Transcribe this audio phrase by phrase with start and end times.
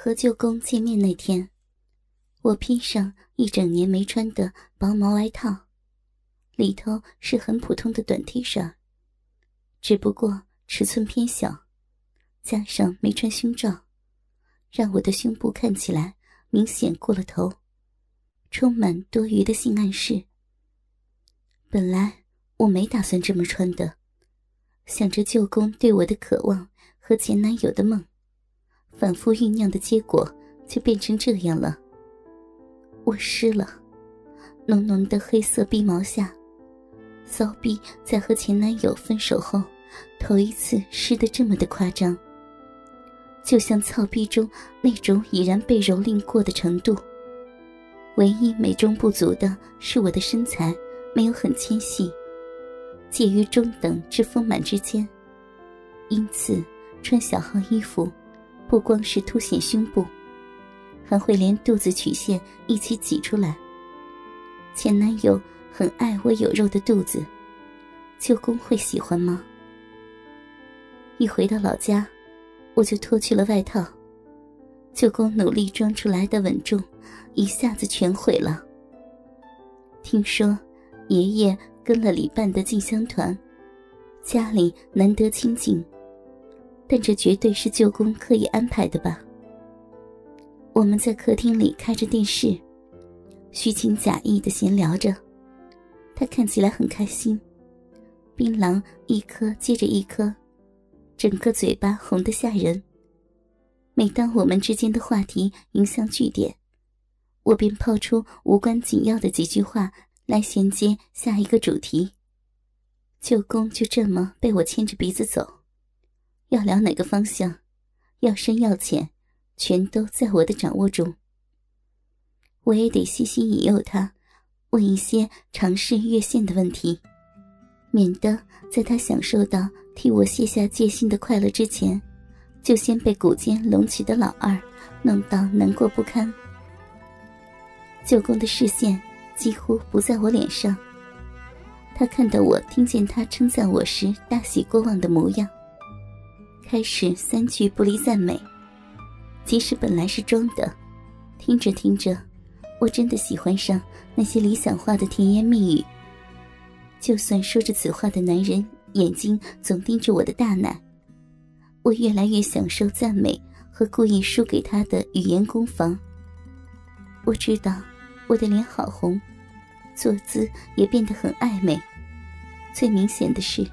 [0.00, 1.50] 和舅公见面那天，
[2.42, 5.66] 我披上一整年没穿的薄毛外套，
[6.54, 8.74] 里头是很普通的短 T 恤，
[9.80, 11.64] 只不过尺寸偏小，
[12.44, 13.86] 加上没穿胸罩，
[14.70, 16.14] 让我的胸部看起来
[16.50, 17.52] 明显过了头，
[18.52, 20.22] 充满多余的性暗示。
[21.68, 22.22] 本来
[22.58, 23.96] 我没打算这么穿的，
[24.86, 26.70] 想着舅公对我的渴望
[27.00, 28.04] 和前男友的梦。
[28.98, 30.28] 反复酝酿的结果
[30.66, 31.78] 就变成这样了。
[33.04, 33.66] 我湿了，
[34.66, 36.34] 浓浓的黑色逼毛下，
[37.24, 39.62] 骚逼在和前男友分手后，
[40.18, 42.18] 头一次湿得这么的夸张，
[43.44, 44.50] 就像操逼中
[44.82, 46.96] 那种已然被蹂躏过的程度。
[48.16, 50.74] 唯一美中不足的是我的身材
[51.14, 52.12] 没有很纤细，
[53.10, 55.08] 介于中等至丰满之间，
[56.08, 56.60] 因此
[57.00, 58.10] 穿小号衣服。
[58.68, 60.04] 不光是凸显胸部，
[61.04, 63.56] 还会连肚子曲线一起挤出来。
[64.74, 65.40] 前男友
[65.72, 67.24] 很爱我有肉的肚子，
[68.18, 69.42] 舅公会喜欢吗？
[71.16, 72.06] 一回到老家，
[72.74, 73.84] 我就脱去了外套，
[74.92, 76.78] 舅公努力装出来的稳重，
[77.34, 78.62] 一下子全毁了。
[80.02, 80.56] 听说
[81.08, 83.36] 爷爷跟了礼办的进香团，
[84.22, 85.82] 家里难得清静。
[86.88, 89.20] 但这绝对是舅公刻意安排的吧？
[90.72, 92.58] 我们在客厅里开着电视，
[93.52, 95.14] 虚情假意的闲聊着。
[96.14, 97.38] 他看起来很开心，
[98.34, 100.34] 槟榔一颗接着一颗，
[101.16, 102.82] 整个嘴巴红得吓人。
[103.94, 106.54] 每当我们之间的话题迎向据点，
[107.42, 109.92] 我便抛出无关紧要的几句话
[110.26, 112.12] 来衔接下一个主题。
[113.20, 115.57] 舅公就这么被我牵着鼻子走。
[116.48, 117.54] 要聊哪个方向，
[118.20, 119.10] 要深要浅，
[119.56, 121.14] 全都在我的掌握中。
[122.64, 124.12] 我也得细心引诱他，
[124.70, 127.00] 问一些尝试越线的问题，
[127.90, 128.38] 免得
[128.70, 132.00] 在他享受到替我卸下戒心的快乐之前，
[132.62, 134.58] 就先被骨尖隆起的老二
[135.02, 136.32] 弄到难过不堪。
[138.04, 139.00] 舅公的视线
[139.36, 140.74] 几乎不在我脸上，
[141.94, 145.46] 他看到我听见他称赞我时大喜过望的模样。
[146.70, 148.38] 开始三句不离赞美，
[149.46, 150.70] 即使本来是装的，
[151.38, 152.14] 听着听着，
[152.78, 153.80] 我真的喜欢上
[154.14, 155.84] 那些理想化的甜言蜜语。
[157.00, 158.62] 就算说着此话的男人
[158.92, 160.78] 眼睛总盯着我的大奶，
[161.82, 163.40] 我越来越享受赞美
[163.72, 165.98] 和故意输给他的语言攻防。
[167.24, 167.74] 我知道
[168.26, 169.18] 我的脸好红，
[169.94, 170.46] 坐姿
[170.76, 171.80] 也变得很暧昧。
[172.74, 173.66] 最明显的是，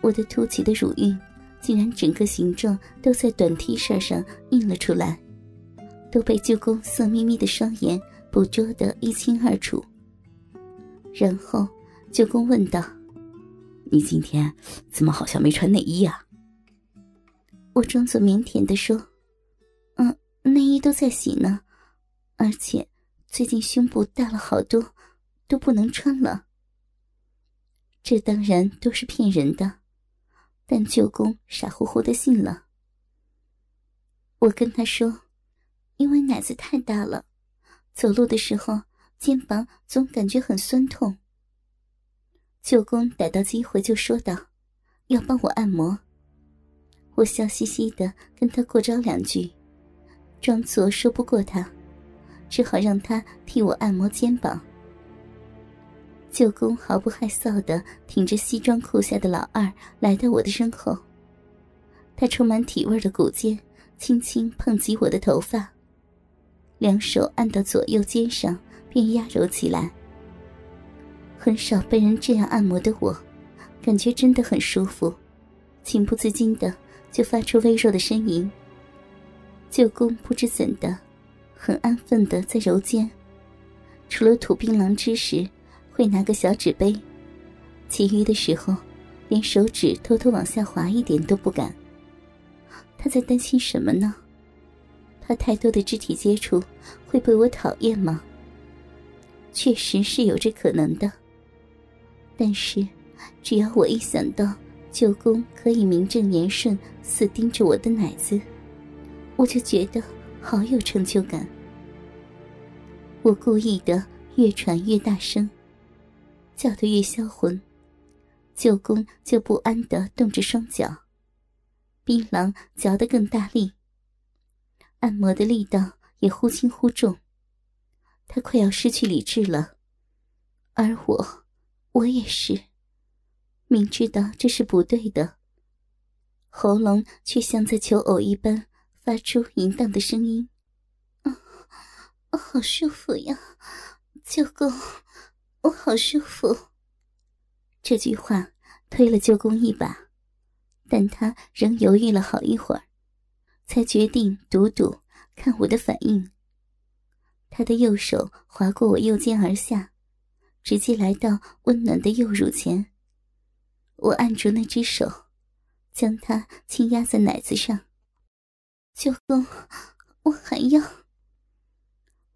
[0.00, 1.18] 我的凸起的乳晕。
[1.62, 5.18] 竟然整个形状都在短 T 恤上印了出来，
[6.10, 7.98] 都被舅公色眯眯的双眼
[8.30, 9.82] 捕捉得一清二楚。
[11.14, 11.68] 然后
[12.10, 12.84] 舅公问道
[13.92, 14.52] ：“你今天
[14.90, 16.20] 怎么好像没穿内衣啊？”
[17.74, 19.00] 我装作腼腆的说
[19.96, 21.60] ：“嗯，内衣都在洗呢，
[22.36, 22.86] 而且
[23.28, 24.84] 最近胸部大了好多，
[25.46, 26.44] 都不能穿了。”
[28.02, 29.81] 这当然都是骗人的。
[30.74, 32.64] 但舅公傻乎乎的信了。
[34.38, 35.20] 我跟他说
[35.98, 37.26] ：“因为奶子太大了，
[37.92, 38.80] 走路的时候
[39.18, 41.18] 肩膀总感觉很酸痛。”
[42.64, 44.34] 舅公逮到机会就说道
[45.08, 45.98] ：“要帮我按摩。”
[47.16, 49.52] 我笑嘻嘻的跟他过招两句，
[50.40, 51.70] 装作说不过他，
[52.48, 54.58] 只好让他替我按摩肩膀。
[56.32, 59.70] 舅公毫不害臊的挺着西装裤下的老二
[60.00, 60.96] 来到我的身后，
[62.16, 63.56] 他充满体味的骨尖
[63.98, 65.70] 轻轻碰击我的头发，
[66.78, 69.90] 两手按到左右肩上便压揉起来。
[71.38, 73.14] 很少被人这样按摩的我，
[73.82, 75.12] 感觉真的很舒服，
[75.84, 76.74] 情不自禁的
[77.10, 78.50] 就发出微弱的呻吟。
[79.68, 80.96] 舅公不知怎的，
[81.54, 83.10] 很安分的在揉肩，
[84.08, 85.46] 除了吐槟榔汁时。
[85.92, 86.94] 会拿个小纸杯，
[87.88, 88.74] 其余的时候，
[89.28, 91.74] 连手指偷偷往下滑一点都不敢。
[92.98, 94.14] 他在担心什么呢？
[95.20, 96.62] 他太多的肢体接触
[97.06, 98.22] 会被我讨厌吗？
[99.52, 101.10] 确实是有这可能的。
[102.36, 102.86] 但是，
[103.42, 104.52] 只要我一想到
[104.90, 108.40] 舅公可以名正言顺死盯着我的奶子，
[109.36, 110.02] 我就觉得
[110.40, 111.46] 好有成就感。
[113.22, 114.02] 我故意的
[114.36, 115.48] 越喘越大声。
[116.56, 117.60] 叫得越销魂，
[118.54, 121.04] 舅公就不安地动着双脚，
[122.04, 123.72] 槟榔嚼得更大力。
[125.00, 127.18] 按摩的力道也忽轻忽重。
[128.28, 129.76] 他快要失去理智了，
[130.74, 131.44] 而我，
[131.92, 132.64] 我也是。
[133.66, 135.36] 明知道这是不对的，
[136.48, 138.66] 喉咙却像在求偶一般
[139.00, 140.48] 发出淫荡的声音。
[141.22, 141.36] 啊，
[142.38, 143.38] 好舒服呀，
[144.24, 144.70] 舅公，
[145.62, 146.68] 我好舒服。
[147.82, 148.52] 这句话
[148.90, 150.08] 推了舅公一把，
[150.88, 152.84] 但他仍犹豫了好一会儿，
[153.66, 155.00] 才决定赌赌
[155.34, 156.30] 看我的反应。
[157.48, 159.92] 他的右手划过我右肩而下，
[160.62, 162.86] 直接来到温暖的右乳前。
[163.96, 165.26] 我按住那只手，
[165.92, 167.86] 将它轻压在奶子上。
[168.94, 169.46] 舅公，
[170.22, 170.82] 我还要。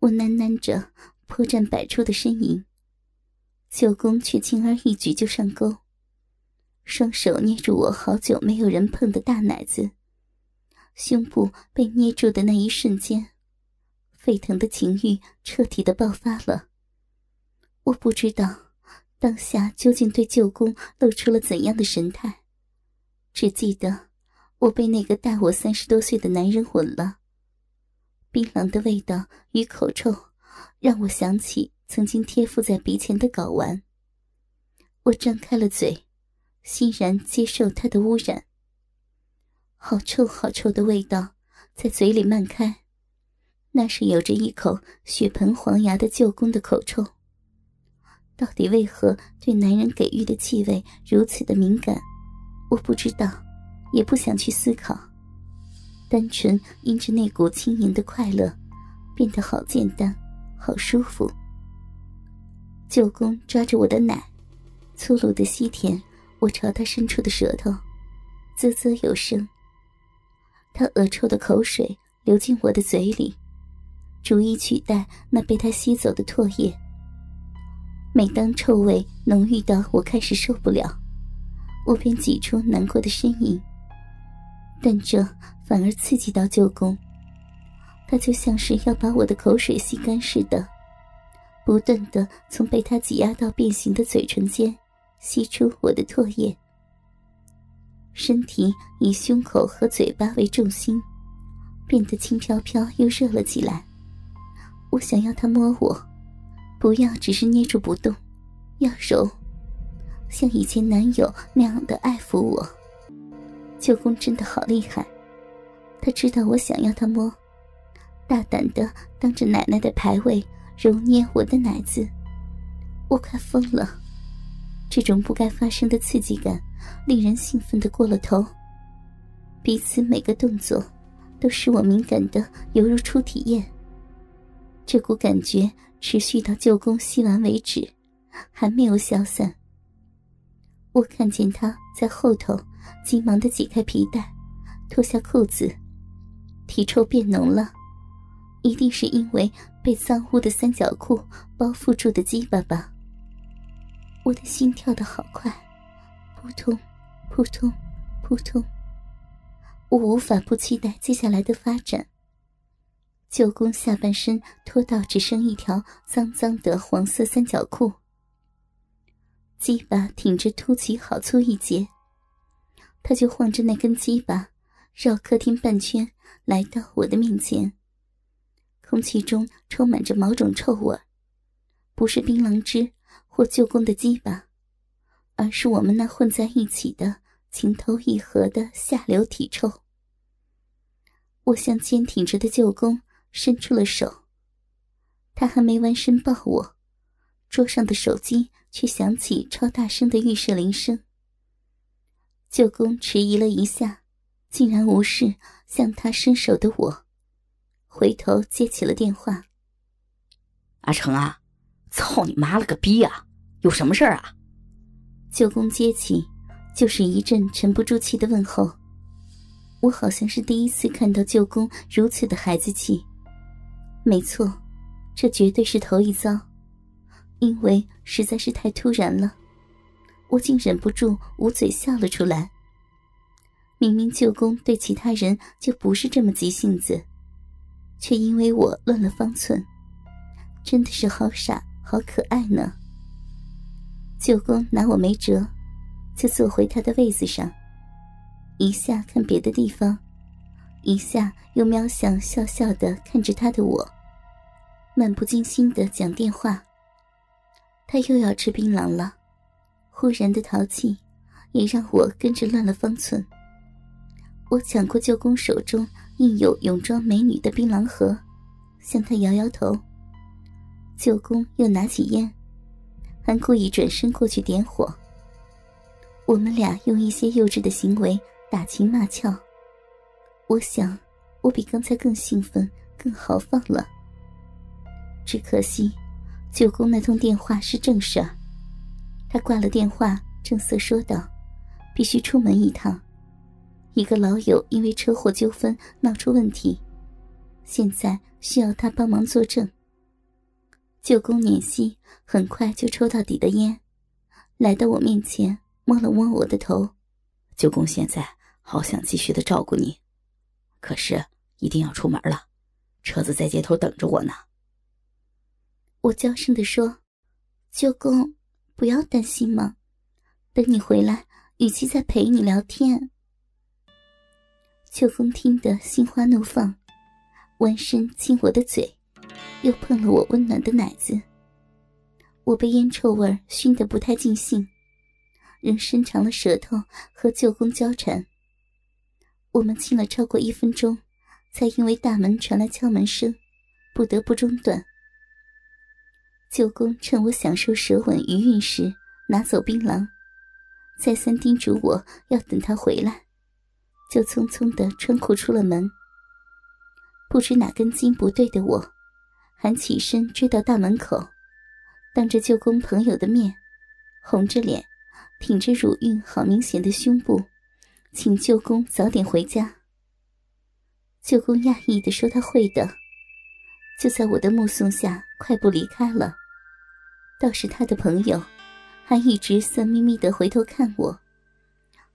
[0.00, 0.93] 我喃喃着，
[1.26, 2.64] 破绽百出的呻吟。
[3.76, 5.76] 舅公却轻而易举就上钩，
[6.87, 9.90] 双手捏住我好久没有人碰的大奶子。
[10.94, 13.32] 胸部被捏住的那一瞬间，
[14.14, 16.69] 沸腾的情欲彻底的爆发了。
[17.82, 18.73] 我不知道。
[19.19, 22.44] 当下究竟对舅公露出了怎样的神态？
[23.34, 24.08] 只记得
[24.56, 27.19] 我被那个大我三十多岁的男人吻了，
[28.31, 30.14] 槟榔的味道与口臭
[30.79, 33.82] 让我想起曾经贴附在鼻前的睾丸。
[35.04, 36.04] 我张开了嘴，
[36.62, 38.44] 欣然接受他的污染。
[39.76, 41.34] 好臭好臭的味道
[41.74, 42.82] 在嘴里漫开，
[43.72, 47.06] 那是有着一口血盆黄牙的舅公的口臭。
[48.34, 51.98] 到底为何对男人给予的气味如此的敏感？
[52.70, 53.30] 我不知道，
[53.92, 54.98] 也不想去思考。
[56.08, 58.52] 单纯因着那股轻盈的快乐，
[59.14, 60.14] 变得好简单，
[60.58, 61.30] 好舒服。
[62.88, 64.22] 舅公抓着我的奶，
[64.94, 66.00] 粗鲁的吸舔
[66.38, 67.74] 我朝他伸出的舌头，
[68.56, 69.46] 啧啧有声。
[70.72, 73.34] 他恶臭的口水流进我的嘴里，
[74.22, 76.74] 逐一取代那被他吸走的唾液。
[78.14, 80.98] 每当臭味浓郁到我开始受不了，
[81.86, 83.60] 我便挤出难过的呻吟。
[84.82, 85.26] 但这
[85.66, 86.96] 反而刺激到舅公，
[88.06, 90.66] 他就像是要把我的口水吸干似的，
[91.66, 94.72] 不断的从被他挤压到变形的嘴唇间
[95.18, 96.56] 吸出我的唾液。
[98.12, 101.02] 身体以胸口和嘴巴为重心，
[101.84, 103.84] 变得轻飘飘又热了起来。
[104.92, 106.00] 我想要他摸我。
[106.78, 108.14] 不要只是捏住不动，
[108.78, 109.28] 要揉，
[110.28, 112.64] 像以前男友那样的爱抚我。
[113.80, 115.04] 舅公真的好厉害，
[116.00, 117.32] 他知道我想要他摸，
[118.28, 118.88] 大胆的
[119.19, 120.46] 当着奶奶的牌位
[120.76, 122.06] 揉捏我的奶子，
[123.08, 123.88] 我快疯了。
[124.90, 126.61] 这种不该发生的刺激感，
[127.06, 128.44] 令人兴奋的过了头。
[129.62, 130.84] 彼此每个动作，
[131.40, 133.64] 都使我敏感的犹如初体验。
[134.84, 135.70] 这股感觉。
[135.99, 137.84] 持续到舅公吸完为止，
[138.52, 139.52] 还没有消散。
[140.93, 142.56] 我看见他在后头
[143.05, 144.31] 急忙的解开皮带，
[144.88, 145.75] 脱下裤子，
[146.69, 147.72] 体臭变浓了，
[148.62, 149.50] 一定是因为
[149.86, 151.16] 被脏污的三角裤
[151.56, 152.92] 包覆住的鸡巴吧。
[154.24, 155.48] 我的心跳的好快，
[156.34, 156.76] 扑通，
[157.30, 157.72] 扑通，
[158.24, 158.60] 扑通。
[159.88, 162.04] 我无法不期待接下来的发展。
[163.30, 167.93] 舅公下半身脱到只剩一条脏脏的黄色三角裤，
[169.56, 171.86] 鸡巴挺着凸起好粗一截，
[173.05, 174.48] 他就晃着那根鸡巴
[174.94, 176.10] 绕客厅半圈，
[176.44, 177.72] 来到我的面前。
[178.88, 180.98] 空气中充满着某种臭味，
[181.94, 182.93] 不是槟榔汁
[183.26, 184.46] 或舅公的鸡巴，
[185.34, 187.16] 而是我们那混在一起的
[187.50, 189.82] 情投意合的下流体臭。
[191.44, 193.02] 我向坚挺着的舅公。
[193.32, 194.24] 伸出了手，
[195.34, 196.76] 他还没弯身抱我，
[197.50, 201.05] 桌上的手机却响起超大声的预设铃声。
[202.48, 204.00] 舅公迟疑了一下，
[204.48, 205.34] 竟然无视
[205.66, 207.06] 向他伸手的我，
[207.96, 209.43] 回头接起了电话
[210.84, 211.38] ：“阿成啊，
[211.91, 213.24] 操你妈了个逼啊！
[213.62, 214.34] 有什么事儿啊？”
[215.32, 216.22] 舅公接起，
[216.76, 218.70] 就是一阵沉不住气的问候。
[219.81, 223.03] 我好像是第一次看到舅公如此的孩子气。
[224.05, 224.53] 没错，
[225.15, 226.38] 这绝对是头一遭，
[227.38, 229.34] 因为实在是太突然了，
[230.29, 232.50] 我竟忍不住捂嘴笑了出来。
[233.79, 237.03] 明明舅公对其他人就不是这么急性子，
[237.98, 239.65] 却因为我乱了方寸，
[240.62, 242.72] 真的是好傻好可爱呢。
[244.19, 245.46] 舅公拿我没辙，
[246.17, 247.50] 就坐回他的位子上，
[248.58, 249.98] 一下看别的地方，
[250.82, 253.88] 一下又瞄向笑笑的看着他的我，
[254.94, 256.62] 漫不经心的讲电话。
[257.86, 259.15] 他又要吃槟榔了，
[259.91, 260.96] 忽然的淘气
[261.53, 263.24] 也让我跟着乱了方寸。
[264.50, 265.86] 我抢过舅公手中
[266.19, 268.17] 印有泳装美女的槟榔盒，
[268.81, 269.79] 向他摇摇头。
[270.96, 272.32] 舅公又拿起烟，
[273.23, 274.93] 还故意转身过去点火。
[276.25, 278.19] 我们俩用一些幼稚的行为
[278.51, 279.37] 打情骂俏。
[280.46, 280.99] 我想，
[281.43, 283.87] 我比刚才更兴奋、更豪放了。
[285.27, 285.93] 只可惜，
[286.51, 288.31] 舅公那通电话是正事儿。
[289.29, 291.29] 他挂了电话，正色说道
[291.94, 292.99] ：“必须出门一趟。
[293.96, 296.79] 一个老友因为车祸纠纷闹出问题，
[297.65, 299.67] 现在需要他帮忙作证。”
[301.00, 303.81] 舅公捻息，很快就抽到底的烟，
[304.58, 306.91] 来到我面前，摸了摸我的头。
[307.56, 309.96] 舅公现在好想继续的照顾你。
[310.81, 311.24] 可是
[311.60, 312.48] 一定要出门了，
[313.03, 314.34] 车子在街头等着我呢。
[316.03, 316.98] 我娇声的说
[317.72, 318.34] ：“舅公，
[318.74, 319.76] 不要担心嘛，
[320.53, 321.24] 等你回来，
[321.56, 323.10] 雨琦再陪你聊天。”
[324.96, 326.74] 秋风听得心花怒放，
[327.58, 328.96] 弯身亲我的嘴，
[329.60, 331.20] 又碰了我温暖的奶子。
[332.44, 334.67] 我被烟臭味熏得不太尽兴，
[335.60, 338.24] 仍伸长了舌头和舅公交缠。
[339.53, 340.96] 我们亲了超过一分钟，
[341.53, 343.34] 才因为大门传来敲门声，
[343.94, 344.82] 不得不中断。
[346.50, 348.94] 舅公趁我享受舌吻余韵时，
[349.29, 350.08] 拿走槟榔，
[350.98, 353.25] 再三叮嘱我要等他回来，
[354.10, 355.91] 就匆匆的穿裤出了门。
[357.29, 358.93] 不知哪根筋不对的我，
[359.56, 361.29] 还起身追到大门口，
[362.15, 363.53] 当着舅公朋友的面，
[364.22, 364.84] 红着脸，
[365.41, 367.43] 挺着乳晕好明显的胸部。
[368.13, 369.75] 请舅公早点回家。
[371.22, 372.89] 舅公讶异的说：“他会的。”
[374.01, 376.34] 就在我的目送下，快步离开了。
[377.39, 378.43] 倒是他的朋友，
[379.05, 381.20] 还一直色眯眯的回头看我，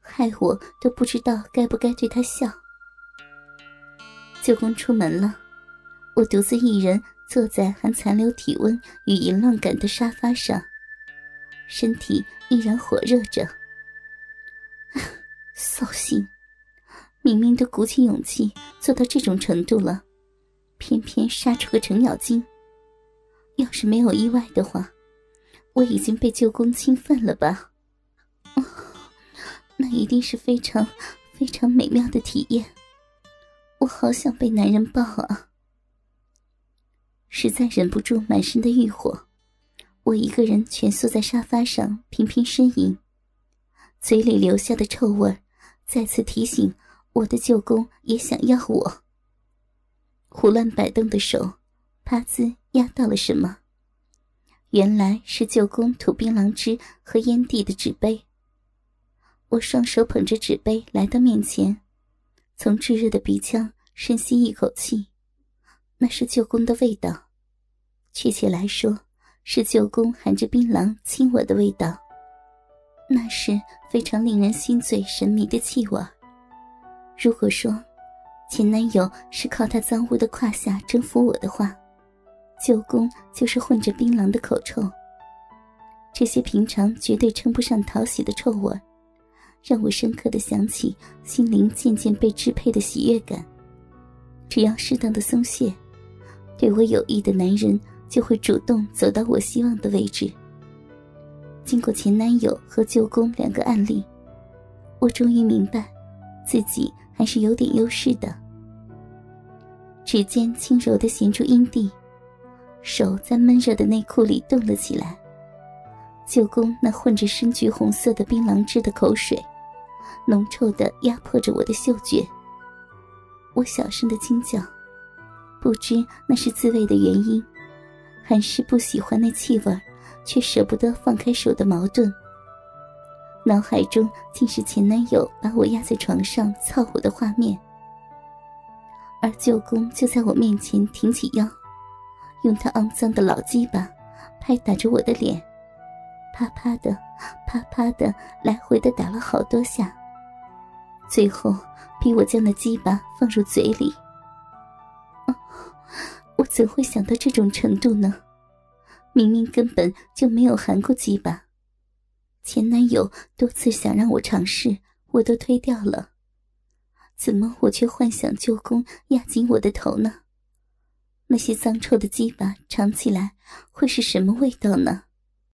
[0.02, 2.52] 害我都不知道该不该对他笑。
[4.42, 5.38] 舅公出门了，
[6.16, 10.62] 我独自一人坐在还残留体温与淫乱感的沙发上，
[11.68, 13.48] 身体依然火热着。
[15.54, 16.28] 扫兴！
[17.22, 20.02] 明明都鼓起勇气做到这种程度了，
[20.80, 22.44] 偏偏杀出个程咬金。
[23.58, 24.90] 要是没有意外的话，
[25.74, 27.71] 我已经被舅公侵犯了吧？
[29.82, 30.88] 那一定是非常
[31.34, 32.64] 非常美妙的体验。
[33.80, 35.50] 我好想被男人抱啊！
[37.30, 39.26] 实在忍不住满身的欲火，
[40.04, 42.96] 我一个人蜷缩在沙发上频频呻吟，
[44.00, 45.40] 嘴里留下的臭味。
[45.88, 46.74] 再次提醒
[47.14, 49.04] 我的舅公也想要我。
[50.30, 51.56] 胡乱摆动的手，
[52.06, 53.58] 啪滋压到了什么？
[54.70, 58.26] 原来是舅公吐槟榔汁和烟蒂的纸杯。
[59.52, 61.76] 我双手捧着纸杯来到面前，
[62.56, 65.08] 从炙热的鼻腔深吸一口气，
[65.98, 67.24] 那是舅公的味道，
[68.14, 68.98] 确切来说，
[69.44, 71.98] 是舅公含着槟榔亲我的味道。
[73.10, 73.52] 那是
[73.90, 76.02] 非常令人心醉神迷的气味。
[77.22, 77.78] 如果说
[78.50, 81.76] 前男友是靠他脏污的胯下征服我的话，
[82.66, 84.82] 舅公就是混着槟榔的口臭。
[86.14, 88.74] 这些平常绝对称不上讨喜的臭味，
[89.64, 93.46] 让我深刻的想起心灵渐渐被支配的喜悦感。
[94.50, 95.74] 只要适当的松懈，
[96.58, 100.32] 对我有意的男人就会主动走到我希望的位置。
[101.64, 104.04] 经过前男友和舅公两个案例，
[105.00, 105.90] 我终于明白，
[106.46, 108.36] 自己还是有点优势的。
[110.04, 111.90] 指尖轻柔的衔住阴蒂，
[112.82, 115.18] 手在闷热的内裤里动了起来。
[116.28, 119.42] 舅公那混着深橘红色的槟榔汁的口水，
[120.28, 122.28] 浓臭的压迫着我的嗅觉。
[123.54, 124.62] 我小声的惊叫，
[125.62, 127.44] 不知那是自慰的原因，
[128.24, 129.82] 还是不喜欢那气味。
[130.24, 132.14] 却舍不得放开手的矛盾，
[133.44, 137.58] 脑海中竟是前男友把我压在床上操我的画面，
[139.20, 141.44] 而舅公就在我面前挺起腰，
[142.44, 143.90] 用他肮脏的老鸡巴
[144.40, 145.42] 拍打着我的脸，
[146.36, 146.96] 啪啪的，
[147.48, 148.14] 啪啪的
[148.44, 149.92] 来回的打了好多下，
[151.12, 151.54] 最后
[152.00, 153.94] 逼我将那鸡巴放入嘴里。
[156.38, 158.16] 我怎会想到这种程度呢？
[159.14, 161.44] 明明根本就没有含过鸡巴，
[162.44, 164.78] 前男友多次想让我尝试，
[165.08, 166.12] 我都推掉了。
[167.18, 170.22] 怎么我却幻想舅公压紧我的头呢？
[171.28, 173.34] 那些脏臭的鸡巴尝起来
[173.72, 175.04] 会是什么味道呢？